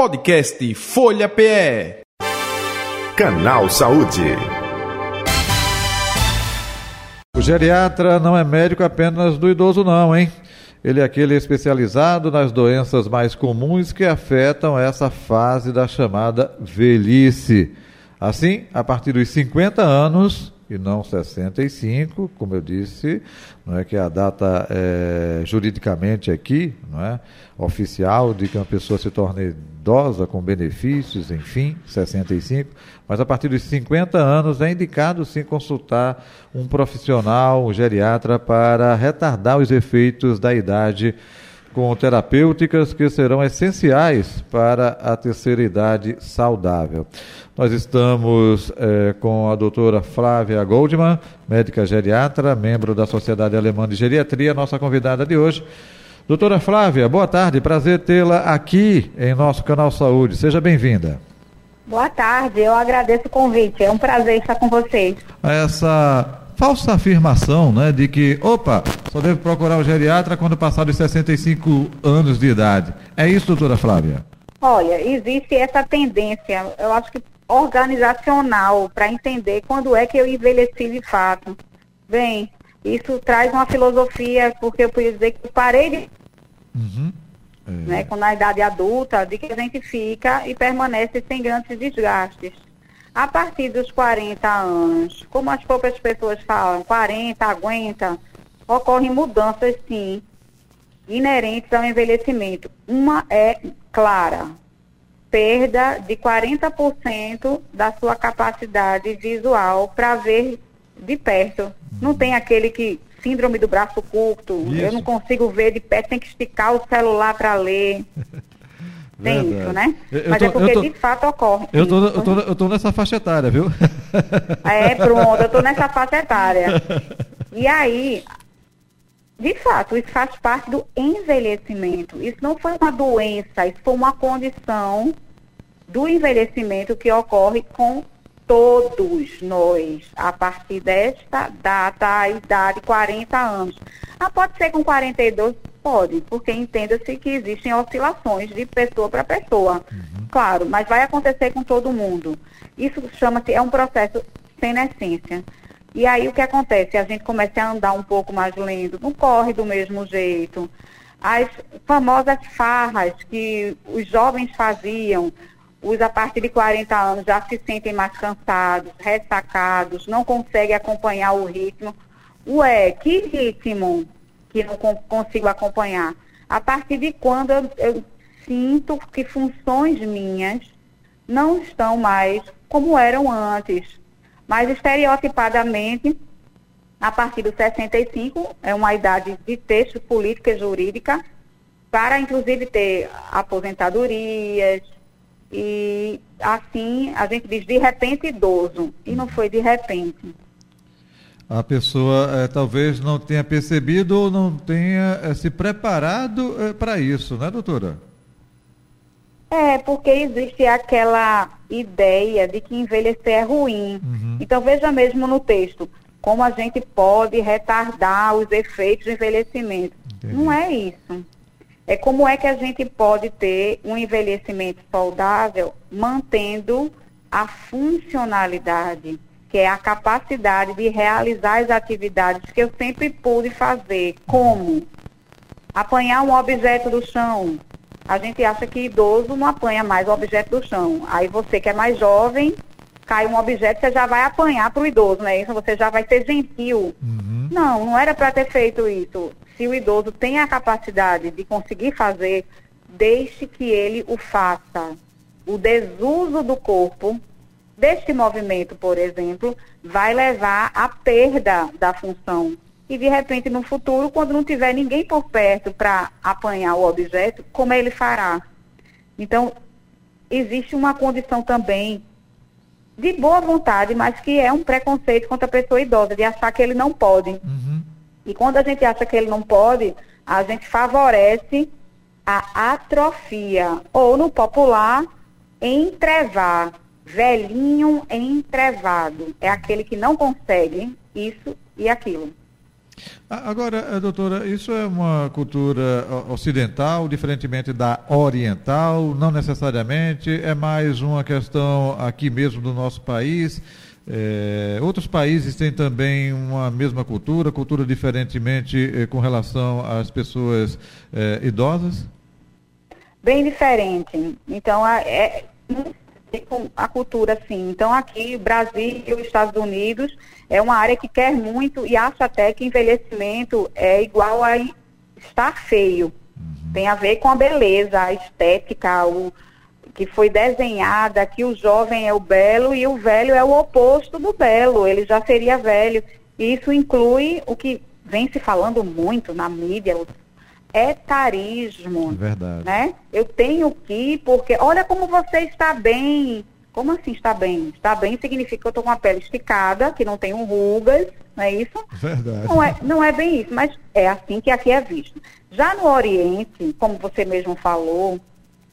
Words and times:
Podcast 0.00 0.74
Folha 0.76 1.28
PE. 1.28 2.00
Canal 3.14 3.68
Saúde. 3.68 4.34
O 7.36 7.40
geriatra 7.42 8.18
não 8.18 8.34
é 8.34 8.42
médico 8.42 8.82
apenas 8.82 9.36
do 9.36 9.50
idoso, 9.50 9.84
não, 9.84 10.16
hein? 10.16 10.32
Ele 10.82 11.00
é 11.00 11.04
aquele 11.04 11.34
especializado 11.34 12.30
nas 12.30 12.50
doenças 12.50 13.06
mais 13.08 13.34
comuns 13.34 13.92
que 13.92 14.06
afetam 14.06 14.78
essa 14.78 15.10
fase 15.10 15.70
da 15.70 15.86
chamada 15.86 16.50
velhice. 16.58 17.76
Assim, 18.18 18.64
a 18.72 18.82
partir 18.82 19.12
dos 19.12 19.28
50 19.28 19.82
anos, 19.82 20.50
e 20.70 20.78
não 20.78 21.02
65, 21.02 22.30
como 22.38 22.54
eu 22.54 22.60
disse, 22.60 23.20
não 23.66 23.76
é 23.76 23.84
que 23.84 23.96
a 23.96 24.08
data 24.08 24.68
é, 24.70 25.42
juridicamente 25.44 26.30
aqui, 26.30 26.72
não 26.88 27.04
é 27.04 27.18
oficial 27.58 28.32
de 28.32 28.46
que 28.46 28.56
uma 28.56 28.64
pessoa 28.64 28.96
se 28.96 29.10
torne 29.10 29.48
idosa 29.48 30.28
com 30.28 30.40
benefícios, 30.40 31.32
enfim, 31.32 31.76
65, 31.86 32.70
mas 33.08 33.18
a 33.18 33.26
partir 33.26 33.48
dos 33.48 33.62
50 33.62 34.16
anos 34.16 34.60
é 34.60 34.70
indicado 34.70 35.24
sim 35.24 35.42
consultar 35.42 36.24
um 36.54 36.68
profissional, 36.68 37.66
um 37.66 37.72
geriatra 37.72 38.38
para 38.38 38.94
retardar 38.94 39.58
os 39.58 39.72
efeitos 39.72 40.38
da 40.38 40.54
idade 40.54 41.16
com 41.72 41.94
terapêuticas 41.94 42.92
que 42.92 43.08
serão 43.08 43.42
essenciais 43.42 44.44
para 44.50 44.88
a 45.02 45.16
terceira 45.16 45.62
idade 45.62 46.16
saudável. 46.18 47.06
Nós 47.56 47.72
estamos 47.72 48.72
é, 48.76 49.14
com 49.20 49.50
a 49.50 49.54
doutora 49.54 50.02
Flávia 50.02 50.62
Goldman, 50.64 51.18
médica 51.48 51.86
geriatra, 51.86 52.54
membro 52.54 52.94
da 52.94 53.06
Sociedade 53.06 53.56
Alemã 53.56 53.88
de 53.88 53.94
Geriatria, 53.94 54.54
nossa 54.54 54.78
convidada 54.78 55.24
de 55.24 55.36
hoje. 55.36 55.64
Doutora 56.26 56.60
Flávia, 56.60 57.08
boa 57.08 57.26
tarde, 57.26 57.60
prazer 57.60 57.98
tê-la 58.00 58.40
aqui 58.40 59.10
em 59.18 59.34
nosso 59.34 59.64
canal 59.64 59.90
Saúde. 59.90 60.36
Seja 60.36 60.60
bem-vinda. 60.60 61.20
Boa 61.86 62.08
tarde, 62.08 62.60
eu 62.60 62.72
agradeço 62.72 63.26
o 63.26 63.30
convite, 63.30 63.82
é 63.82 63.90
um 63.90 63.98
prazer 63.98 64.38
estar 64.38 64.54
com 64.54 64.68
vocês. 64.68 65.16
Essa 65.42 66.40
falsa 66.54 66.92
afirmação, 66.92 67.72
né, 67.72 67.90
de 67.90 68.06
que, 68.06 68.38
opa, 68.42 68.84
só 69.10 69.20
deve 69.20 69.40
procurar 69.40 69.76
o 69.76 69.84
geriatra 69.84 70.36
quando 70.36 70.56
passar 70.56 70.84
dos 70.84 70.96
65 70.96 71.90
anos 72.02 72.38
de 72.38 72.46
idade. 72.46 72.94
É 73.16 73.28
isso, 73.28 73.46
doutora 73.46 73.76
Flávia? 73.76 74.24
Olha, 74.60 75.00
existe 75.00 75.54
essa 75.54 75.82
tendência, 75.82 76.74
eu 76.78 76.92
acho 76.92 77.10
que 77.10 77.22
organizacional, 77.48 78.88
para 78.94 79.08
entender 79.08 79.62
quando 79.66 79.96
é 79.96 80.06
que 80.06 80.16
eu 80.16 80.26
envelheci 80.26 80.88
de 80.88 81.02
fato. 81.02 81.56
Bem, 82.08 82.48
isso 82.84 83.18
traz 83.18 83.52
uma 83.52 83.66
filosofia, 83.66 84.54
porque 84.60 84.84
eu 84.84 84.90
podia 84.90 85.12
dizer 85.12 85.32
que 85.32 85.48
parei 85.48 85.90
de. 85.90 86.10
Uhum. 86.74 87.12
É. 87.66 87.70
Né, 87.70 88.04
com 88.04 88.22
a 88.22 88.34
idade 88.34 88.62
adulta, 88.62 89.24
de 89.24 89.38
que 89.38 89.52
a 89.52 89.56
gente 89.56 89.80
fica 89.80 90.46
e 90.46 90.54
permanece 90.54 91.22
sem 91.26 91.42
grandes 91.42 91.78
desgastes. 91.78 92.52
A 93.14 93.26
partir 93.26 93.70
dos 93.70 93.90
40 93.90 94.48
anos, 94.48 95.26
como 95.30 95.50
as 95.50 95.62
poucas 95.64 95.98
pessoas 95.98 96.40
falam, 96.46 96.82
40, 96.84 97.44
aguenta, 97.44 98.18
ocorrem 98.76 99.10
mudanças, 99.10 99.74
sim, 99.88 100.22
inerentes 101.08 101.72
ao 101.72 101.84
envelhecimento. 101.84 102.70
Uma 102.86 103.24
é 103.28 103.58
clara, 103.90 104.46
perda 105.30 105.98
de 105.98 106.16
40% 106.16 107.60
da 107.72 107.92
sua 107.92 108.14
capacidade 108.14 109.14
visual 109.14 109.92
para 109.94 110.16
ver 110.16 110.60
de 110.96 111.16
perto. 111.16 111.72
Não 112.00 112.14
tem 112.14 112.34
aquele 112.34 112.70
que 112.70 113.00
síndrome 113.22 113.58
do 113.58 113.68
braço 113.68 114.00
curto, 114.00 114.66
Isso. 114.68 114.82
eu 114.82 114.92
não 114.92 115.02
consigo 115.02 115.48
ver 115.50 115.72
de 115.72 115.80
perto, 115.80 116.08
tem 116.08 116.18
que 116.18 116.26
esticar 116.26 116.74
o 116.74 116.82
celular 116.88 117.34
para 117.34 117.54
ler. 117.54 118.04
Tem 119.22 119.50
Verdade. 119.50 119.62
isso, 119.62 119.72
né? 119.74 119.94
Eu, 120.10 120.30
Mas 120.30 120.36
é 120.36 120.38
tô, 120.38 120.44
é 120.46 120.50
porque 120.50 120.72
tô, 120.72 120.80
de 120.80 120.90
fato 120.92 121.26
ocorre. 121.26 121.68
Eu 121.74 121.86
tô, 121.86 122.06
eu, 122.06 122.22
tô, 122.22 122.40
eu 122.40 122.54
tô 122.54 122.68
nessa 122.68 122.90
faixa 122.90 123.16
etária, 123.16 123.50
viu? 123.50 123.70
É, 124.64 124.94
pronto, 124.94 125.42
eu 125.42 125.48
tô 125.50 125.60
nessa 125.60 125.90
faixa 125.90 126.16
etária. 126.16 126.82
E 127.52 127.66
aí, 127.68 128.24
de 129.40 129.54
fato, 129.54 129.96
isso 129.96 130.08
faz 130.08 130.36
parte 130.36 130.70
do 130.70 130.86
envelhecimento. 130.94 132.22
Isso 132.22 132.36
não 132.42 132.58
foi 132.58 132.76
uma 132.80 132.92
doença, 132.92 133.66
isso 133.66 133.78
foi 133.82 133.94
uma 133.94 134.12
condição 134.12 135.14
do 135.88 136.06
envelhecimento 136.06 136.94
que 136.94 137.10
ocorre 137.10 137.64
com 137.72 138.04
todos 138.46 139.40
nós, 139.40 140.04
a 140.14 140.30
partir 140.30 140.80
desta 140.80 141.48
data, 141.62 142.20
a 142.20 142.28
idade 142.28 142.80
40 142.82 143.38
anos. 143.38 143.78
Ah, 144.18 144.28
pode 144.28 144.58
ser 144.58 144.70
com 144.70 144.84
42? 144.84 145.54
Pode, 145.82 146.20
porque 146.22 146.52
entenda-se 146.52 147.16
que 147.16 147.30
existem 147.30 147.72
oscilações 147.72 148.50
de 148.50 148.66
pessoa 148.66 149.08
para 149.08 149.24
pessoa. 149.24 149.82
Uhum. 149.90 150.26
Claro, 150.30 150.66
mas 150.66 150.86
vai 150.86 151.02
acontecer 151.02 151.52
com 151.52 151.62
todo 151.62 151.92
mundo. 151.92 152.38
Isso 152.76 153.02
chama-se, 153.14 153.54
é 153.54 153.62
um 153.62 153.70
processo 153.70 154.22
sem 154.60 154.74
essência. 154.78 155.42
E 155.94 156.06
aí 156.06 156.28
o 156.28 156.32
que 156.32 156.40
acontece? 156.40 156.96
A 156.96 157.04
gente 157.04 157.24
começa 157.24 157.62
a 157.62 157.72
andar 157.72 157.92
um 157.92 158.02
pouco 158.02 158.32
mais 158.32 158.54
lento, 158.54 158.98
não 159.00 159.12
corre 159.12 159.52
do 159.52 159.64
mesmo 159.64 160.06
jeito. 160.06 160.70
As 161.20 161.48
famosas 161.84 162.38
farras 162.56 163.12
que 163.28 163.76
os 163.86 164.06
jovens 164.06 164.54
faziam, 164.56 165.32
os 165.82 166.00
a 166.00 166.08
partir 166.08 166.40
de 166.40 166.48
40 166.48 166.96
anos 166.96 167.24
já 167.26 167.42
se 167.42 167.60
sentem 167.66 167.92
mais 167.92 168.12
cansados, 168.12 168.92
ressacados, 168.98 170.06
não 170.06 170.24
conseguem 170.24 170.74
acompanhar 170.74 171.32
o 171.32 171.44
ritmo. 171.44 171.94
Ué, 172.46 172.92
que 172.92 173.20
ritmo? 173.20 174.06
que 174.50 174.64
não 174.64 174.76
consigo 174.76 175.48
acompanhar. 175.48 176.14
A 176.48 176.60
partir 176.60 176.98
de 176.98 177.12
quando 177.12 177.52
eu, 177.52 177.70
eu 177.78 178.04
sinto 178.44 178.98
que 179.12 179.24
funções 179.24 180.00
minhas 180.00 180.60
não 181.26 181.62
estão 181.62 181.96
mais 181.96 182.42
como 182.68 182.98
eram 182.98 183.30
antes. 183.30 183.99
Mas 184.50 184.68
estereotipadamente, 184.68 186.18
a 187.00 187.12
partir 187.12 187.40
dos 187.40 187.54
65, 187.54 188.56
é 188.60 188.74
uma 188.74 188.92
idade 188.92 189.38
de 189.46 189.56
texto 189.56 190.00
política 190.00 190.50
e 190.50 190.58
jurídica, 190.58 191.24
para 191.88 192.18
inclusive 192.18 192.66
ter 192.66 193.08
aposentadorias, 193.30 194.82
e 195.52 196.18
assim 196.40 197.14
a 197.14 197.28
gente 197.28 197.46
diz 197.46 197.64
de 197.64 197.78
repente 197.78 198.26
idoso, 198.26 198.92
e 199.06 199.12
não 199.14 199.28
foi 199.28 199.48
de 199.48 199.60
repente 199.60 200.34
a 201.48 201.64
pessoa 201.64 202.30
é, 202.32 202.46
talvez 202.46 203.00
não 203.00 203.18
tenha 203.18 203.42
percebido 203.42 204.16
ou 204.16 204.30
não 204.30 204.56
tenha 204.56 205.18
é, 205.20 205.34
se 205.34 205.50
preparado 205.50 206.54
é, 206.62 206.72
para 206.72 207.00
isso, 207.00 207.36
né, 207.36 207.50
doutora? 207.50 207.98
É, 209.50 209.78
porque 209.78 210.10
existe 210.10 210.64
aquela 210.64 211.50
ideia 211.68 212.46
de 212.46 212.60
que 212.60 212.76
envelhecer 212.76 213.32
é 213.32 213.42
ruim. 213.42 214.00
Uhum. 214.02 214.38
Então, 214.40 214.60
veja 214.60 214.92
mesmo 214.92 215.26
no 215.26 215.40
texto, 215.40 215.90
como 216.20 216.42
a 216.42 216.50
gente 216.50 216.80
pode 216.80 217.40
retardar 217.40 218.34
os 218.36 218.50
efeitos 218.52 219.06
do 219.06 219.12
envelhecimento. 219.12 219.94
Entendi. 220.14 220.34
Não 220.34 220.52
é 220.52 220.72
isso. 220.72 221.24
É 221.86 221.96
como 221.96 222.28
é 222.28 222.36
que 222.36 222.46
a 222.46 222.54
gente 222.54 222.84
pode 222.84 223.30
ter 223.30 223.80
um 223.84 223.96
envelhecimento 223.96 224.80
saudável 224.92 225.74
mantendo 225.90 226.92
a 227.30 227.48
funcionalidade 227.48 229.18
que 229.50 229.58
é 229.58 229.68
a 229.68 229.76
capacidade 229.76 230.74
de 230.74 230.88
realizar 230.88 231.60
as 231.60 231.70
atividades 231.70 232.52
que 232.52 232.62
eu 232.62 232.72
sempre 232.78 233.10
pude 233.10 233.50
fazer, 233.50 234.14
como 234.26 234.86
apanhar 235.74 236.22
um 236.22 236.32
objeto 236.32 236.88
do 236.88 237.04
chão. 237.04 237.58
A 238.10 238.18
gente 238.18 238.42
acha 238.42 238.66
que 238.66 238.80
idoso 238.80 239.36
não 239.36 239.46
apanha 239.46 239.84
mais 239.84 240.08
o 240.08 240.10
objeto 240.10 240.58
do 240.58 240.66
chão. 240.66 241.06
Aí 241.08 241.28
você 241.28 241.60
que 241.60 241.68
é 241.68 241.72
mais 241.72 241.96
jovem, 241.96 242.56
cai 243.06 243.24
um 243.24 243.38
objeto, 243.38 243.80
você 243.80 243.92
já 243.92 244.04
vai 244.04 244.24
apanhar 244.24 244.68
para 244.72 244.82
o 244.82 244.86
idoso, 244.86 245.22
né? 245.22 245.40
Isso 245.40 245.54
você 245.54 245.76
já 245.76 245.90
vai 245.90 246.04
ser 246.04 246.26
gentil. 246.26 246.92
Uhum. 247.00 247.48
Não, 247.52 247.86
não 247.86 247.96
era 247.96 248.12
para 248.12 248.32
ter 248.32 248.50
feito 248.50 248.88
isso. 248.88 249.30
Se 249.56 249.68
o 249.68 249.72
idoso 249.72 250.10
tem 250.10 250.40
a 250.40 250.48
capacidade 250.48 251.30
de 251.30 251.44
conseguir 251.44 251.92
fazer, 251.92 252.44
deixe 252.88 253.46
que 253.46 253.70
ele 253.70 254.04
o 254.08 254.16
faça. 254.16 254.90
O 255.46 255.56
desuso 255.56 256.42
do 256.42 256.56
corpo 256.56 257.16
deste 257.78 258.12
movimento, 258.12 258.74
por 258.74 258.98
exemplo, 258.98 259.56
vai 259.84 260.12
levar 260.14 260.72
à 260.74 260.88
perda 260.88 261.68
da 261.78 261.94
função. 261.94 262.56
E 262.90 262.98
de 262.98 263.08
repente, 263.08 263.48
no 263.48 263.62
futuro, 263.62 264.10
quando 264.10 264.32
não 264.32 264.42
tiver 264.42 264.74
ninguém 264.74 265.04
por 265.04 265.22
perto 265.30 265.72
para 265.72 266.10
apanhar 266.20 266.74
o 266.74 266.84
objeto, 266.84 267.44
como 267.52 267.72
ele 267.72 267.88
fará? 267.88 268.42
Então, 269.16 269.52
existe 270.28 270.74
uma 270.74 270.92
condição 270.92 271.40
também 271.40 272.02
de 272.98 273.12
boa 273.12 273.40
vontade, 273.40 273.94
mas 273.94 274.18
que 274.18 274.40
é 274.40 274.52
um 274.52 274.64
preconceito 274.64 275.28
contra 275.28 275.46
a 275.46 275.50
pessoa 275.50 275.80
idosa, 275.80 276.16
de 276.16 276.24
achar 276.24 276.50
que 276.50 276.60
ele 276.60 276.74
não 276.74 276.92
pode. 276.92 277.30
Uhum. 277.30 277.80
E 278.26 278.34
quando 278.34 278.56
a 278.56 278.62
gente 278.64 278.84
acha 278.84 279.06
que 279.06 279.16
ele 279.16 279.30
não 279.30 279.40
pode, 279.40 279.94
a 280.26 280.42
gente 280.42 280.66
favorece 280.66 281.70
a 282.26 282.72
atrofia, 282.72 283.82
ou 283.92 284.16
no 284.16 284.28
popular, 284.28 285.04
entrevar 285.62 286.72
velhinho 287.04 288.04
entrevado. 288.10 289.32
É 289.40 289.48
aquele 289.48 289.84
que 289.84 289.96
não 289.96 290.16
consegue 290.16 290.92
isso 291.14 291.56
e 291.76 291.88
aquilo. 291.88 292.39
Agora, 293.28 293.78
eh, 293.92 294.00
doutora, 294.00 294.46
isso 294.46 294.72
é 294.72 294.86
uma 294.86 295.30
cultura 295.32 296.06
ocidental, 296.28 297.08
diferentemente 297.08 297.72
da 297.72 298.00
oriental? 298.08 299.14
Não 299.14 299.30
necessariamente, 299.30 300.30
é 300.30 300.54
mais 300.54 301.00
uma 301.00 301.22
questão 301.22 301.96
aqui 302.00 302.28
mesmo 302.28 302.60
do 302.60 302.72
nosso 302.74 303.00
país. 303.00 303.62
É, 304.08 304.78
outros 304.82 305.06
países 305.06 305.54
têm 305.54 305.70
também 305.70 306.32
uma 306.32 306.70
mesma 306.70 307.04
cultura, 307.04 307.52
cultura 307.52 307.84
diferentemente 307.84 308.90
é, 308.92 309.06
com 309.06 309.20
relação 309.20 309.84
às 309.86 310.10
pessoas 310.10 310.76
idosas? 311.42 312.08
Bem 313.22 313.44
diferente. 313.44 314.36
Então, 314.48 314.86
é, 314.86 315.44
a 316.76 316.88
cultura, 316.88 317.40
sim. 317.46 317.70
Então, 317.70 317.92
aqui, 317.92 318.36
Brasil 318.36 319.02
e 319.06 319.14
os 319.14 319.20
Estados 319.20 319.60
Unidos 319.60 320.16
é 320.48 320.60
uma 320.60 320.76
área 320.76 320.96
que 320.96 321.08
quer 321.08 321.32
muito 321.32 321.86
e 321.86 321.96
acha 321.96 322.24
até 322.24 322.52
que 322.52 322.64
envelhecimento 322.64 323.70
é 323.74 324.02
igual 324.02 324.42
a 324.42 324.56
estar 324.56 325.64
feio. 325.64 326.12
Uhum. 326.36 326.72
Tem 326.72 326.88
a 326.88 326.94
ver 326.94 327.16
com 327.16 327.28
a 327.28 327.34
beleza, 327.34 328.00
a 328.00 328.12
estética, 328.12 329.06
o 329.06 329.32
que 329.94 330.06
foi 330.06 330.30
desenhada, 330.30 331.26
que 331.26 331.44
o 331.44 331.54
jovem 331.54 332.08
é 332.08 332.14
o 332.14 332.20
belo 332.20 332.74
e 332.74 332.86
o 332.86 332.96
velho 332.96 333.34
é 333.34 333.44
o 333.44 333.58
oposto 333.58 334.18
do 334.18 334.32
belo, 334.32 334.86
ele 334.86 335.04
já 335.04 335.20
seria 335.24 335.58
velho. 335.58 336.02
E 336.38 336.54
isso 336.54 336.72
inclui 336.72 337.42
o 337.46 337.54
que 337.54 337.82
vem 338.04 338.30
se 338.30 338.40
falando 338.40 338.82
muito 338.82 339.34
na 339.34 339.48
mídia, 339.48 339.96
o 339.96 340.06
etarismo. 340.72 342.10
Verdade. 342.12 342.64
Né? 342.64 342.94
Eu 343.12 343.24
tenho 343.24 343.70
que, 343.70 344.18
porque 344.18 344.56
olha 344.60 344.84
como 344.84 345.06
você 345.06 345.40
está 345.40 345.74
bem. 345.74 346.44
Como 346.72 346.92
assim 346.92 347.12
está 347.12 347.34
bem? 347.34 347.72
Está 347.74 347.94
bem 347.94 348.18
significa 348.20 348.56
que 348.56 348.66
eu 348.66 348.70
estou 348.70 348.84
com 348.84 348.90
a 348.90 348.96
pele 348.96 349.18
esticada, 349.18 349.92
que 349.92 350.04
não 350.04 350.16
tenho 350.16 350.44
rugas, 350.44 351.08
não 351.36 351.44
é 351.44 351.52
isso? 351.52 351.84
Verdade. 351.92 352.46
Não 352.46 352.62
é, 352.62 352.76
não 352.80 353.04
é 353.04 353.10
bem 353.10 353.40
isso, 353.40 353.52
mas 353.52 353.76
é 353.92 354.08
assim 354.08 354.40
que 354.40 354.50
aqui 354.50 354.70
é 354.70 354.80
visto. 354.80 355.20
Já 355.50 355.74
no 355.74 355.88
Oriente, 355.88 356.74
como 356.78 356.94
você 356.94 357.24
mesmo 357.24 357.56
falou, 357.56 358.20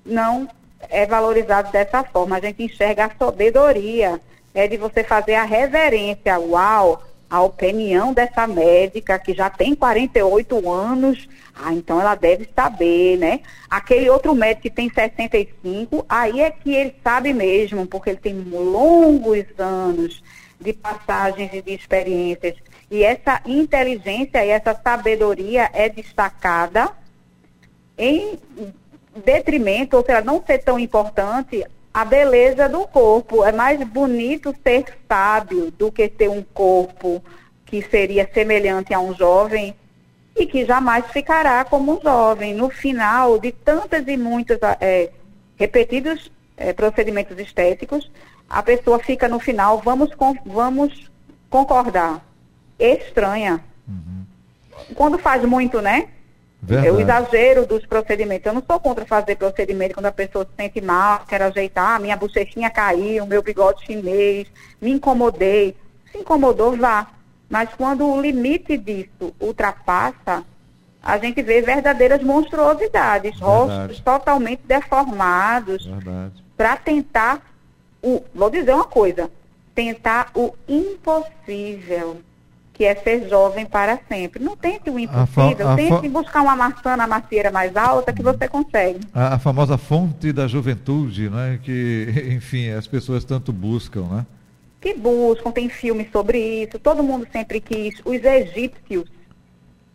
não 0.05 0.47
é 0.89 1.05
valorizado 1.05 1.71
dessa 1.71 2.03
forma. 2.03 2.37
A 2.37 2.39
gente 2.39 2.63
enxerga 2.63 3.05
a 3.05 3.11
sabedoria, 3.17 4.21
é 4.53 4.67
de 4.67 4.77
você 4.77 5.03
fazer 5.03 5.35
a 5.35 5.43
reverência. 5.43 6.39
Uau, 6.39 7.01
a 7.29 7.41
opinião 7.41 8.13
dessa 8.13 8.47
médica 8.47 9.19
que 9.19 9.33
já 9.33 9.49
tem 9.49 9.75
48 9.75 10.71
anos, 10.71 11.27
ah, 11.53 11.73
então 11.73 11.99
ela 11.99 12.15
deve 12.15 12.47
saber, 12.55 13.17
né? 13.17 13.41
Aquele 13.69 14.09
outro 14.09 14.33
médico 14.33 14.63
que 14.63 14.69
tem 14.69 14.89
65, 14.89 16.05
aí 16.07 16.41
é 16.41 16.51
que 16.51 16.73
ele 16.73 16.95
sabe 17.03 17.33
mesmo, 17.33 17.85
porque 17.85 18.11
ele 18.11 18.19
tem 18.19 18.33
longos 18.33 19.45
anos 19.57 20.23
de 20.59 20.73
passagens 20.73 21.51
e 21.53 21.61
de 21.61 21.73
experiências. 21.73 22.55
E 22.89 23.03
essa 23.03 23.41
inteligência 23.45 24.45
e 24.45 24.49
essa 24.49 24.73
sabedoria 24.81 25.69
é 25.73 25.89
destacada 25.89 26.89
em 27.97 28.39
detrimento, 29.25 29.97
ou 29.97 30.05
seja, 30.05 30.21
não 30.21 30.43
ser 30.45 30.59
tão 30.59 30.79
importante 30.79 31.65
a 31.97 32.05
beleza 32.05 32.69
do 32.69 32.85
corpo. 32.87 33.43
É 33.43 33.51
mais 33.51 33.81
bonito 33.83 34.53
ser 34.61 34.85
sábio 35.09 35.71
do 35.71 35.91
que 35.91 36.07
ter 36.07 36.29
um 36.29 36.43
corpo 36.43 37.23
que 37.65 37.81
seria 37.81 38.29
semelhante 38.31 38.93
a 38.93 38.99
um 38.99 39.15
jovem 39.15 39.75
e 40.35 40.45
que 40.45 40.63
jamais 40.63 41.07
ficará 41.07 41.65
como 41.65 41.97
um 41.97 41.99
jovem. 41.99 42.53
No 42.53 42.69
final 42.69 43.39
de 43.39 43.51
tantas 43.51 44.07
e 44.07 44.15
muitos 44.15 44.59
é, 44.79 45.09
repetidos 45.55 46.31
é, 46.55 46.71
procedimentos 46.71 47.39
estéticos, 47.39 48.11
a 48.47 48.61
pessoa 48.61 48.99
fica 48.99 49.27
no 49.27 49.39
final, 49.39 49.79
vamos, 49.79 50.13
com, 50.13 50.35
vamos 50.45 51.09
concordar, 51.49 52.23
estranha. 52.77 53.59
Uhum. 53.87 54.23
Quando 54.93 55.17
faz 55.17 55.43
muito, 55.43 55.81
né? 55.81 56.09
Verdade. 56.67 56.87
É 56.87 56.91
o 56.91 56.99
exagero 56.99 57.65
dos 57.65 57.85
procedimentos. 57.85 58.45
Eu 58.45 58.53
não 58.53 58.63
sou 58.65 58.77
contra 58.77 59.05
fazer 59.05 59.37
procedimento 59.37 59.93
quando 59.93 60.07
a 60.07 60.11
pessoa 60.11 60.43
se 60.43 60.51
sente 60.61 60.81
mal, 60.81 61.23
quer 61.25 61.41
ajeitar, 61.41 61.99
minha 62.01 62.17
bochechinha 62.17 62.69
caiu, 62.69 63.25
meu 63.25 63.41
bigode 63.41 63.85
chinês, 63.85 64.47
me 64.81 64.91
incomodei. 64.91 65.77
Se 66.11 66.17
incomodou, 66.17 66.75
vá. 66.75 67.07
Mas 67.49 67.69
quando 67.77 68.05
o 68.05 68.21
limite 68.21 68.77
disso 68.77 69.33
ultrapassa, 69.39 70.43
a 71.01 71.17
gente 71.17 71.41
vê 71.41 71.61
verdadeiras 71.61 72.21
monstruosidades, 72.21 73.39
Verdade. 73.39 73.45
rostos 73.45 73.99
totalmente 74.01 74.63
deformados, 74.65 75.89
para 76.57 76.75
tentar 76.75 77.41
o, 78.03 78.21
vou 78.35 78.49
dizer 78.49 78.73
uma 78.73 78.83
coisa, 78.83 79.31
tentar 79.73 80.31
o 80.35 80.53
impossível 80.67 82.21
que 82.77 82.85
é 82.85 82.93
ser 82.93 83.27
jovem 83.27 83.65
para 83.65 83.99
sempre. 84.07 84.41
Não 84.43 84.55
tente 84.55 84.87
o 84.87 84.99
impossível, 84.99 85.75
tente 85.75 86.07
buscar 86.07 86.43
uma 86.43 86.55
maçã 86.55 86.95
na 86.95 87.07
macieira 87.07 87.49
mais 87.49 87.75
alta 87.75 88.13
que 88.13 88.21
você 88.21 88.47
consegue. 88.47 88.99
A, 89.11 89.33
a, 89.33 89.39
famosa 89.39 89.79
fonte 89.79 90.31
da 90.31 90.47
juventude, 90.47 91.27
né? 91.27 91.59
que, 91.63 92.29
enfim, 92.29 92.69
as 92.69 92.85
pessoas 92.85 93.25
tanto 93.25 93.51
buscam, 93.51 94.03
né? 94.03 94.25
Que 94.79 94.93
buscam, 94.93 95.49
tem 95.49 95.67
filmes 95.69 96.07
sobre 96.11 96.37
isso, 96.37 96.77
todo 96.77 97.01
mundo 97.01 97.27
sempre 97.33 97.59
quis. 97.59 97.99
Os 98.05 98.23
egípcios, 98.23 99.09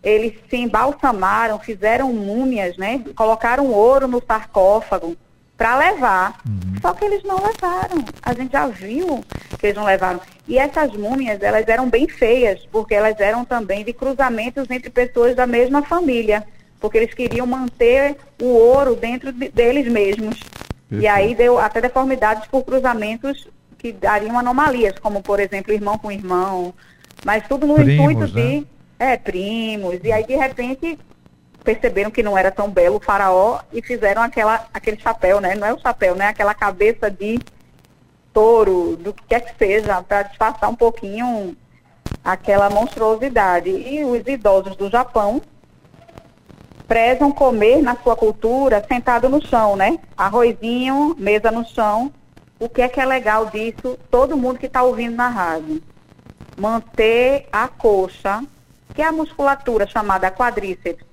eles 0.02 0.34
se 0.50 0.56
embalsamaram, 0.56 1.60
fizeram 1.60 2.12
múmias, 2.12 2.76
né? 2.76 3.00
Colocaram 3.14 3.68
ouro 3.68 4.08
no 4.08 4.20
sarcófago 4.26 5.16
para 5.56 5.76
levar. 5.76 6.40
Uhum. 6.44 6.80
Só 6.80 6.92
que 6.94 7.04
eles 7.04 7.22
não 7.22 7.36
levaram. 7.36 8.04
A 8.20 8.34
gente 8.34 8.50
já 8.50 8.66
viu 8.66 9.24
que 9.56 9.66
eles 9.66 9.76
não 9.76 9.84
levaram. 9.84 10.20
E 10.46 10.58
essas 10.58 10.92
múmias, 10.92 11.40
elas 11.42 11.66
eram 11.68 11.88
bem 11.88 12.08
feias, 12.08 12.66
porque 12.70 12.94
elas 12.94 13.18
eram 13.20 13.44
também 13.44 13.84
de 13.84 13.92
cruzamentos 13.92 14.68
entre 14.70 14.90
pessoas 14.90 15.36
da 15.36 15.46
mesma 15.46 15.82
família, 15.82 16.44
porque 16.80 16.98
eles 16.98 17.14
queriam 17.14 17.46
manter 17.46 18.16
o 18.40 18.46
ouro 18.46 18.96
dentro 18.96 19.32
de, 19.32 19.48
deles 19.48 19.86
mesmos. 19.86 20.40
Perfeito. 20.40 21.02
E 21.02 21.06
aí 21.06 21.34
deu 21.34 21.58
até 21.58 21.80
deformidades 21.80 22.46
por 22.48 22.64
cruzamentos 22.64 23.48
que 23.78 23.92
dariam 23.92 24.38
anomalias, 24.38 24.98
como 24.98 25.22
por 25.22 25.40
exemplo 25.40 25.72
irmão 25.72 25.96
com 25.96 26.10
irmão, 26.10 26.74
mas 27.24 27.46
tudo 27.48 27.66
no 27.66 27.74
primos, 27.74 27.94
intuito 27.94 28.34
né? 28.34 28.42
de 28.42 28.66
é, 28.98 29.16
primos. 29.16 29.98
E 30.02 30.12
aí 30.12 30.26
de 30.26 30.36
repente 30.36 30.98
perceberam 31.62 32.10
que 32.10 32.22
não 32.22 32.36
era 32.36 32.50
tão 32.50 32.68
belo 32.68 32.96
o 32.96 33.00
faraó 33.00 33.60
e 33.72 33.80
fizeram 33.80 34.22
aquela, 34.22 34.66
aquele 34.74 34.98
chapéu, 35.00 35.40
né? 35.40 35.54
Não 35.54 35.66
é 35.66 35.72
o 35.72 35.78
chapéu, 35.78 36.14
né? 36.14 36.26
Aquela 36.26 36.54
cabeça 36.54 37.10
de 37.10 37.38
touro, 38.32 38.96
do 38.96 39.12
que 39.12 39.22
quer 39.24 39.40
que 39.40 39.56
seja, 39.56 40.02
para 40.02 40.22
disfarçar 40.22 40.70
um 40.70 40.74
pouquinho 40.74 41.56
aquela 42.24 42.70
monstruosidade. 42.70 43.70
E 43.70 44.04
os 44.04 44.26
idosos 44.26 44.76
do 44.76 44.90
Japão 44.90 45.40
prezam 46.86 47.32
comer 47.32 47.82
na 47.82 47.96
sua 47.96 48.14
cultura 48.14 48.84
sentado 48.86 49.28
no 49.28 49.44
chão, 49.44 49.76
né? 49.76 49.98
Arrozinho, 50.16 51.16
mesa 51.18 51.50
no 51.50 51.64
chão. 51.64 52.12
O 52.58 52.68
que 52.68 52.82
é 52.82 52.88
que 52.88 53.00
é 53.00 53.04
legal 53.04 53.46
disso? 53.46 53.98
Todo 54.10 54.36
mundo 54.36 54.58
que 54.58 54.66
está 54.66 54.82
ouvindo 54.82 55.16
na 55.16 55.28
rádio. 55.28 55.82
Manter 56.56 57.48
a 57.50 57.66
coxa, 57.66 58.44
que 58.94 59.02
é 59.02 59.06
a 59.06 59.12
musculatura 59.12 59.86
chamada 59.86 60.30
quadríceps, 60.30 61.04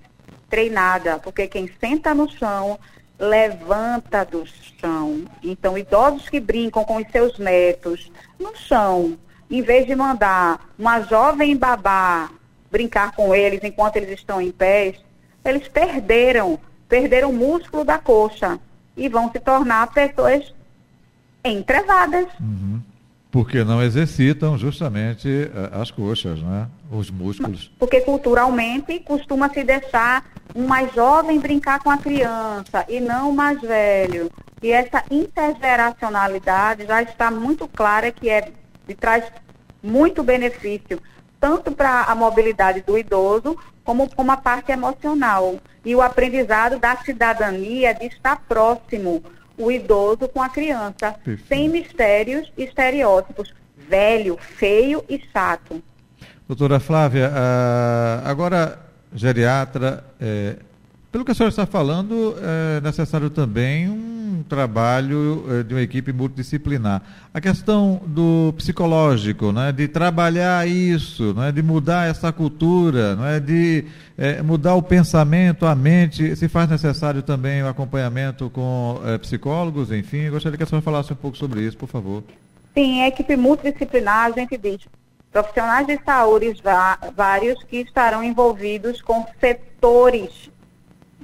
treinada, 0.49 1.17
porque 1.19 1.47
quem 1.47 1.69
senta 1.79 2.13
no 2.13 2.29
chão 2.29 2.77
levanta 3.19 4.23
do 4.23 4.45
chão. 4.79 5.25
Então, 5.43 5.77
idosos 5.77 6.29
que 6.29 6.39
brincam 6.39 6.85
com 6.85 6.97
os 6.97 7.11
seus 7.11 7.37
netos 7.37 8.09
no 8.39 8.55
chão, 8.55 9.17
em 9.51 9.61
vez 9.61 9.85
de 9.85 9.95
mandar 9.95 10.69
uma 10.77 11.01
jovem 11.01 11.55
babá 11.57 12.29
brincar 12.71 13.15
com 13.15 13.33
eles 13.33 13.59
enquanto 13.63 13.97
eles 13.97 14.11
estão 14.11 14.41
em 14.41 14.51
pés, 14.51 14.95
eles 15.43 15.67
perderam, 15.67 16.59
perderam 16.87 17.31
o 17.31 17.33
músculo 17.33 17.83
da 17.83 17.97
coxa 17.97 18.59
e 18.95 19.09
vão 19.09 19.31
se 19.31 19.39
tornar 19.39 19.91
pessoas 19.91 20.53
entrevadas. 21.43 22.27
Uhum. 22.39 22.81
Porque 23.31 23.63
não 23.63 23.81
exercitam 23.81 24.57
justamente 24.57 25.27
eh, 25.27 25.69
as 25.71 25.91
coxas, 25.91 26.41
né? 26.41 26.67
os 26.91 27.11
músculos. 27.11 27.71
Porque 27.77 28.01
culturalmente 28.01 28.99
costuma 28.99 29.49
se 29.49 29.63
deixar 29.63 30.25
um 30.55 30.65
mais 30.67 30.93
jovem 30.93 31.39
brincar 31.39 31.79
com 31.79 31.91
a 31.91 31.97
criança 31.97 32.85
e 32.89 32.99
não 32.99 33.29
o 33.29 33.35
mais 33.35 33.61
velho. 33.61 34.31
E 34.61 34.71
essa 34.71 35.03
intergeracionalidade 35.11 36.85
já 36.85 37.01
está 37.03 37.29
muito 37.29 37.67
clara 37.67 38.11
que 38.11 38.29
é 38.29 38.51
de 38.87 38.95
traz 38.95 39.25
muito 39.81 40.23
benefício, 40.23 40.99
tanto 41.39 41.71
para 41.71 42.03
a 42.03 42.15
mobilidade 42.15 42.81
do 42.81 42.97
idoso, 42.97 43.55
como 43.83 44.09
como 44.13 44.31
a 44.31 44.37
parte 44.37 44.71
emocional. 44.71 45.59
E 45.85 45.95
o 45.95 46.01
aprendizado 46.01 46.79
da 46.79 46.97
cidadania 46.97 47.93
de 47.93 48.07
estar 48.07 48.43
próximo 48.47 49.23
o 49.59 49.71
idoso 49.71 50.27
com 50.29 50.41
a 50.41 50.49
criança, 50.49 51.11
Perfeito. 51.11 51.47
sem 51.47 51.69
mistérios 51.69 52.51
e 52.57 52.63
estereótipos. 52.63 53.53
Velho, 53.77 54.37
feio 54.39 55.03
e 55.09 55.21
chato. 55.31 55.83
Doutora 56.47 56.79
Flávia, 56.79 57.31
agora 58.23 58.79
geriatra, 59.13 60.03
é, 60.19 60.55
Pelo 61.11 61.25
que 61.25 61.31
a 61.31 61.33
senhora 61.33 61.49
está 61.49 61.65
falando, 61.65 62.35
é 62.39 62.81
necessário 62.81 63.31
também 63.31 63.89
um 63.89 64.43
trabalho 64.47 65.43
é, 65.49 65.63
de 65.63 65.73
uma 65.73 65.81
equipe 65.81 66.13
multidisciplinar. 66.13 67.01
A 67.33 67.41
questão 67.41 67.99
do 68.05 68.53
psicológico, 68.55 69.51
né, 69.51 69.71
de 69.71 69.87
trabalhar 69.87 70.67
isso, 70.67 71.33
né, 71.33 71.51
de 71.51 71.63
mudar 71.63 72.07
essa 72.07 72.31
cultura, 72.31 73.15
né, 73.15 73.39
de 73.39 73.85
é, 74.15 74.43
mudar 74.43 74.75
o 74.75 74.83
pensamento, 74.83 75.65
a 75.65 75.73
mente, 75.73 76.35
se 76.35 76.47
faz 76.47 76.69
necessário 76.69 77.23
também 77.23 77.63
o 77.63 77.67
acompanhamento 77.67 78.47
com 78.51 79.01
é, 79.03 79.17
psicólogos, 79.17 79.91
enfim. 79.91 80.29
Gostaria 80.29 80.57
que 80.57 80.63
a 80.63 80.67
senhora 80.67 80.83
falasse 80.83 81.11
um 81.11 81.15
pouco 81.15 81.37
sobre 81.37 81.61
isso, 81.61 81.75
por 81.75 81.89
favor. 81.89 82.23
Sim, 82.75 83.01
a 83.01 83.07
equipe 83.07 83.35
multidisciplinar, 83.35 84.27
a 84.27 84.31
gente 84.31 84.55
diz 84.59 84.81
profissionais 85.31 85.87
de 85.87 85.99
saúde 86.03 86.53
vários 87.15 87.63
que 87.63 87.77
estarão 87.77 88.23
envolvidos 88.23 89.01
com 89.01 89.25
setores 89.39 90.49